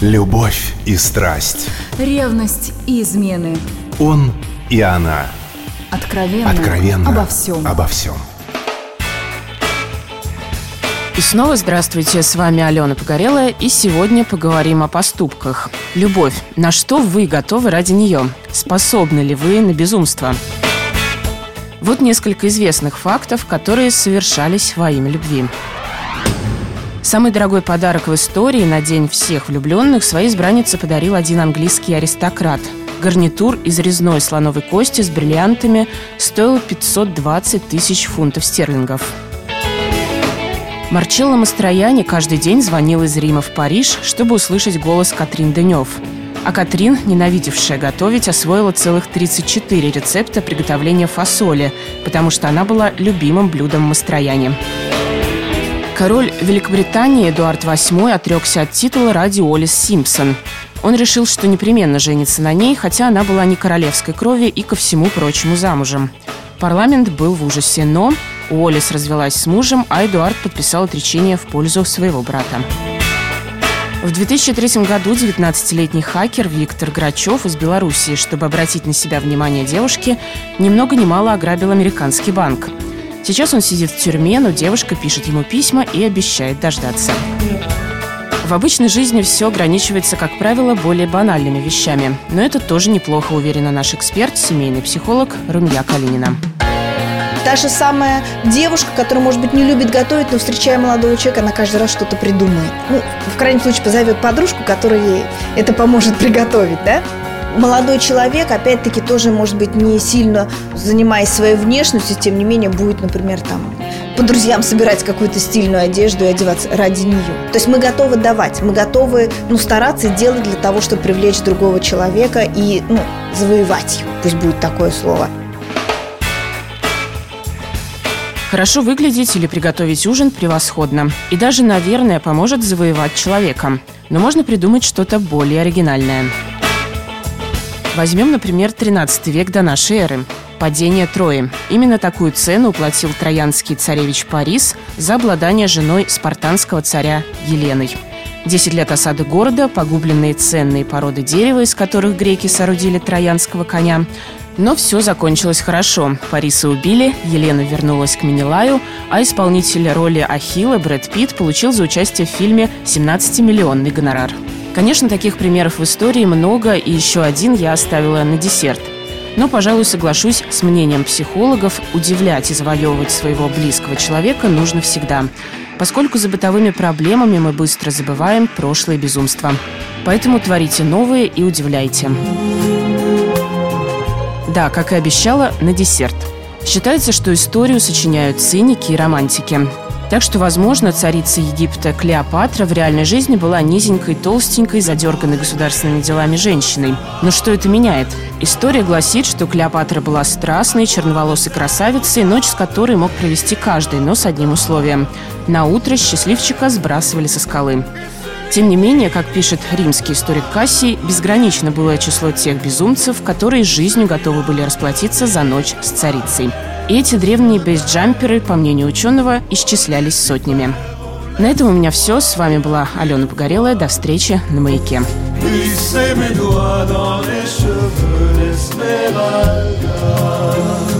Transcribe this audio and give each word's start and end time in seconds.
Любовь 0.00 0.72
и 0.86 0.96
страсть. 0.96 1.68
Ревность 1.98 2.72
и 2.86 3.02
измены. 3.02 3.54
Он 3.98 4.32
и 4.70 4.80
она. 4.80 5.26
Откровенно. 5.90 6.50
Откровенно. 6.50 7.10
Обо 7.10 7.26
всем. 7.26 7.66
Обо 7.66 7.86
всем. 7.86 8.14
И 11.18 11.20
снова 11.20 11.54
здравствуйте, 11.56 12.22
с 12.22 12.34
вами 12.34 12.62
Алена 12.62 12.94
Погорелая, 12.94 13.50
и 13.50 13.68
сегодня 13.68 14.24
поговорим 14.24 14.82
о 14.82 14.88
поступках. 14.88 15.68
Любовь. 15.94 16.34
На 16.56 16.70
что 16.70 16.96
вы 16.96 17.26
готовы 17.26 17.68
ради 17.68 17.92
нее? 17.92 18.22
Способны 18.50 19.20
ли 19.20 19.34
вы 19.34 19.60
на 19.60 19.74
безумство? 19.74 20.34
Вот 21.82 22.00
несколько 22.00 22.48
известных 22.48 22.96
фактов, 22.96 23.44
которые 23.44 23.90
совершались 23.90 24.78
во 24.78 24.90
имя 24.90 25.10
любви. 25.10 25.44
Самый 27.02 27.32
дорогой 27.32 27.62
подарок 27.62 28.08
в 28.08 28.14
истории 28.14 28.64
на 28.64 28.82
День 28.82 29.08
всех 29.08 29.48
влюбленных 29.48 30.04
своей 30.04 30.28
избраннице 30.28 30.76
подарил 30.76 31.14
один 31.14 31.40
английский 31.40 31.94
аристократ. 31.94 32.60
Гарнитур 33.00 33.58
из 33.64 33.78
резной 33.78 34.20
слоновой 34.20 34.60
кости 34.62 35.00
с 35.00 35.08
бриллиантами 35.08 35.88
стоил 36.18 36.60
520 36.60 37.68
тысяч 37.68 38.04
фунтов 38.04 38.44
стерлингов. 38.44 39.02
Марчелло 40.90 41.36
Мастрояни 41.36 42.02
каждый 42.02 42.36
день 42.36 42.62
звонил 42.62 43.02
из 43.02 43.16
Рима 43.16 43.40
в 43.40 43.54
Париж, 43.54 43.98
чтобы 44.02 44.34
услышать 44.34 44.78
голос 44.78 45.12
Катрин 45.12 45.54
Денев. 45.54 45.88
А 46.44 46.52
Катрин, 46.52 46.98
ненавидевшая 47.06 47.78
готовить, 47.78 48.28
освоила 48.28 48.72
целых 48.72 49.06
34 49.06 49.90
рецепта 49.90 50.42
приготовления 50.42 51.06
фасоли, 51.06 51.72
потому 52.04 52.30
что 52.30 52.48
она 52.48 52.64
была 52.64 52.90
любимым 52.98 53.48
блюдом 53.48 53.82
Мастрояни. 53.82 54.52
Король 56.00 56.32
Великобритании 56.40 57.28
Эдуард 57.28 57.62
VIII 57.64 58.12
отрекся 58.12 58.62
от 58.62 58.70
титула 58.70 59.12
ради 59.12 59.42
Олис 59.42 59.74
Симпсон. 59.74 60.34
Он 60.82 60.94
решил, 60.94 61.26
что 61.26 61.46
непременно 61.46 61.98
женится 61.98 62.40
на 62.40 62.54
ней, 62.54 62.74
хотя 62.74 63.08
она 63.08 63.22
была 63.22 63.44
не 63.44 63.54
королевской 63.54 64.14
крови 64.14 64.46
и 64.46 64.62
ко 64.62 64.76
всему 64.76 65.10
прочему 65.10 65.56
замужем. 65.56 66.10
Парламент 66.58 67.10
был 67.10 67.34
в 67.34 67.44
ужасе, 67.44 67.84
но 67.84 68.14
Уоллес 68.48 68.92
развелась 68.92 69.34
с 69.34 69.46
мужем, 69.46 69.84
а 69.90 70.06
Эдуард 70.06 70.36
подписал 70.42 70.84
отречение 70.84 71.36
в 71.36 71.42
пользу 71.42 71.84
своего 71.84 72.22
брата. 72.22 72.62
В 74.02 74.10
2003 74.10 74.84
году 74.84 75.12
19-летний 75.12 76.00
хакер 76.00 76.48
Виктор 76.48 76.90
Грачев 76.90 77.44
из 77.44 77.56
Белоруссии, 77.56 78.14
чтобы 78.14 78.46
обратить 78.46 78.86
на 78.86 78.94
себя 78.94 79.20
внимание 79.20 79.66
девушки, 79.66 80.16
ни 80.58 80.70
много 80.70 80.96
ни 80.96 81.04
мало 81.04 81.34
ограбил 81.34 81.72
американский 81.72 82.32
банк. 82.32 82.70
Сейчас 83.22 83.54
он 83.54 83.60
сидит 83.60 83.90
в 83.90 83.98
тюрьме, 83.98 84.40
но 84.40 84.50
девушка 84.50 84.94
пишет 84.94 85.26
ему 85.26 85.42
письма 85.42 85.82
и 85.82 86.04
обещает 86.04 86.58
дождаться. 86.60 87.12
В 88.46 88.52
обычной 88.52 88.88
жизни 88.88 89.22
все 89.22 89.46
ограничивается, 89.48 90.16
как 90.16 90.36
правило, 90.38 90.74
более 90.74 91.06
банальными 91.06 91.60
вещами. 91.60 92.16
Но 92.30 92.42
это 92.42 92.58
тоже 92.58 92.90
неплохо, 92.90 93.34
уверена 93.34 93.70
наш 93.70 93.94
эксперт, 93.94 94.36
семейный 94.36 94.82
психолог 94.82 95.36
Румья 95.48 95.84
Калинина. 95.84 96.36
Та 97.44 97.56
же 97.56 97.68
самая 97.68 98.24
девушка, 98.44 98.88
которая, 98.96 99.24
может 99.24 99.40
быть, 99.40 99.52
не 99.52 99.64
любит 99.64 99.90
готовить, 99.90 100.32
но 100.32 100.38
встречая 100.38 100.78
молодого 100.78 101.16
человека, 101.16 101.40
она 101.40 101.52
каждый 101.52 101.76
раз 101.76 101.90
что-то 101.90 102.16
придумает. 102.16 102.72
Ну, 102.90 103.00
в 103.34 103.38
крайнем 103.38 103.60
случае, 103.60 103.82
позовет 103.82 104.20
подружку, 104.20 104.62
которая 104.66 105.00
ей 105.00 105.24
это 105.56 105.72
поможет 105.72 106.16
приготовить, 106.18 106.78
да? 106.84 107.02
Молодой 107.56 107.98
человек, 107.98 108.50
опять-таки, 108.50 109.00
тоже, 109.00 109.30
может 109.30 109.56
быть, 109.56 109.74
не 109.74 109.98
сильно 109.98 110.48
занимаясь 110.74 111.28
своей 111.28 111.56
внешностью, 111.56 112.16
тем 112.18 112.38
не 112.38 112.44
менее, 112.44 112.70
будет, 112.70 113.00
например, 113.00 113.40
там, 113.40 113.74
по 114.16 114.22
друзьям 114.22 114.62
собирать 114.62 115.02
какую-то 115.04 115.38
стильную 115.38 115.84
одежду 115.84 116.24
и 116.24 116.28
одеваться 116.28 116.68
ради 116.74 117.02
нее. 117.02 117.48
То 117.52 117.56
есть 117.56 117.68
мы 117.68 117.78
готовы 117.78 118.16
давать, 118.16 118.62
мы 118.62 118.72
готовы, 118.72 119.30
ну, 119.48 119.56
стараться 119.56 120.08
делать 120.08 120.42
для 120.42 120.54
того, 120.54 120.80
чтобы 120.80 121.02
привлечь 121.02 121.40
другого 121.40 121.80
человека 121.80 122.40
и, 122.40 122.82
ну, 122.88 123.00
завоевать 123.34 124.00
его, 124.00 124.10
пусть 124.22 124.36
будет 124.36 124.60
такое 124.60 124.90
слово. 124.90 125.28
Хорошо 128.50 128.82
выглядеть 128.82 129.36
или 129.36 129.46
приготовить 129.46 130.08
ужин 130.08 130.32
превосходно. 130.32 131.10
И 131.30 131.36
даже, 131.36 131.62
наверное, 131.62 132.18
поможет 132.18 132.64
завоевать 132.64 133.14
человека. 133.14 133.78
Но 134.08 134.18
можно 134.18 134.42
придумать 134.42 134.82
что-то 134.82 135.20
более 135.20 135.60
оригинальное. 135.60 136.24
Возьмем, 137.96 138.30
например, 138.30 138.72
13 138.72 139.26
век 139.28 139.50
до 139.50 139.62
нашей 139.62 139.98
эры. 139.98 140.24
Падение 140.58 141.06
Трои. 141.06 141.50
Именно 141.70 141.98
такую 141.98 142.32
цену 142.32 142.68
уплатил 142.68 143.10
троянский 143.18 143.74
царевич 143.74 144.26
Парис 144.26 144.76
за 144.96 145.16
обладание 145.16 145.66
женой 145.66 146.06
спартанского 146.08 146.82
царя 146.82 147.24
Еленой. 147.46 147.96
Десять 148.46 148.74
лет 148.74 148.92
осады 148.92 149.24
города, 149.24 149.68
погубленные 149.68 150.34
ценные 150.34 150.84
породы 150.84 151.22
дерева, 151.22 151.62
из 151.62 151.74
которых 151.74 152.16
греки 152.16 152.46
соорудили 152.46 152.98
троянского 152.98 153.64
коня. 153.64 154.04
Но 154.56 154.76
все 154.76 155.00
закончилось 155.00 155.60
хорошо. 155.60 156.16
Париса 156.30 156.68
убили, 156.68 157.14
Елена 157.24 157.62
вернулась 157.62 158.16
к 158.16 158.22
Минилаю, 158.22 158.80
а 159.10 159.22
исполнитель 159.22 159.90
роли 159.90 160.20
Ахилла 160.20 160.78
Брэд 160.78 161.10
Питт 161.10 161.34
получил 161.34 161.72
за 161.72 161.84
участие 161.84 162.26
в 162.26 162.30
фильме 162.30 162.70
17-миллионный 162.84 163.90
гонорар. 163.90 164.30
Конечно, 164.74 165.08
таких 165.08 165.36
примеров 165.36 165.78
в 165.78 165.84
истории 165.84 166.24
много, 166.24 166.74
и 166.74 166.92
еще 166.92 167.22
один 167.22 167.54
я 167.54 167.72
оставила 167.72 168.22
на 168.22 168.36
десерт. 168.36 168.80
Но, 169.36 169.48
пожалуй, 169.48 169.84
соглашусь 169.84 170.44
с 170.48 170.62
мнением 170.62 171.04
психологов, 171.04 171.80
удивлять 171.94 172.50
и 172.50 172.54
завоевывать 172.54 173.10
своего 173.10 173.48
близкого 173.48 173.96
человека 173.96 174.48
нужно 174.48 174.80
всегда, 174.80 175.26
поскольку 175.78 176.18
за 176.18 176.28
бытовыми 176.28 176.70
проблемами 176.70 177.38
мы 177.38 177.52
быстро 177.52 177.90
забываем 177.90 178.48
прошлое 178.48 178.96
безумство. 178.96 179.52
Поэтому 180.04 180.40
творите 180.40 180.84
новые 180.84 181.26
и 181.26 181.42
удивляйте. 181.42 182.10
Да, 184.54 184.68
как 184.70 184.92
и 184.92 184.96
обещала, 184.96 185.52
на 185.60 185.72
десерт. 185.72 186.16
Считается, 186.64 187.12
что 187.12 187.32
историю 187.32 187.80
сочиняют 187.80 188.40
циники 188.40 188.92
и 188.92 188.96
романтики. 188.96 189.68
Так 190.10 190.22
что, 190.22 190.40
возможно, 190.40 190.90
царица 190.90 191.40
Египта 191.40 191.92
Клеопатра 191.92 192.66
в 192.66 192.72
реальной 192.72 193.04
жизни 193.04 193.36
была 193.36 193.62
низенькой, 193.62 194.16
толстенькой, 194.16 194.80
задерганной 194.80 195.38
государственными 195.38 196.02
делами 196.02 196.34
женщиной. 196.34 196.96
Но 197.22 197.30
что 197.30 197.52
это 197.52 197.68
меняет? 197.68 198.08
История 198.40 198.82
гласит, 198.82 199.24
что 199.24 199.46
Клеопатра 199.46 200.00
была 200.00 200.24
страстной, 200.24 200.86
черноволосой 200.86 201.52
красавицей, 201.52 202.24
ночь 202.24 202.46
с 202.46 202.54
которой 202.54 202.96
мог 202.96 203.12
провести 203.12 203.54
каждый, 203.54 204.00
но 204.00 204.16
с 204.16 204.26
одним 204.26 204.50
условием. 204.52 205.06
На 205.46 205.64
утро 205.64 205.96
счастливчика 205.96 206.70
сбрасывали 206.70 207.28
со 207.28 207.38
скалы. 207.38 207.84
Тем 208.50 208.68
не 208.68 208.74
менее, 208.74 209.10
как 209.10 209.26
пишет 209.26 209.60
римский 209.70 210.14
историк 210.14 210.42
Кассий, 210.52 210.98
безгранично 211.06 211.70
было 211.70 211.96
число 211.98 212.32
тех 212.32 212.60
безумцев, 212.60 213.22
которые 213.22 213.62
жизнью 213.62 214.08
готовы 214.08 214.42
были 214.42 214.62
расплатиться 214.62 215.28
за 215.28 215.44
ночь 215.44 215.76
с 215.80 215.90
царицей. 215.90 216.50
И 216.90 216.98
эти 216.98 217.14
древние 217.14 217.60
бейсджамперы, 217.60 218.40
по 218.40 218.56
мнению 218.56 218.88
ученого, 218.88 219.42
исчислялись 219.48 220.18
сотнями. 220.18 220.74
На 221.38 221.46
этом 221.46 221.68
у 221.68 221.70
меня 221.70 221.92
все. 221.92 222.18
С 222.18 222.36
вами 222.36 222.58
была 222.58 222.88
Алена 222.98 223.28
Погорелая. 223.28 223.76
До 223.76 223.86
встречи 223.86 224.40
на 224.50 224.60
«Маяке». 224.60 225.00
d'Esmeralda. 228.36 230.99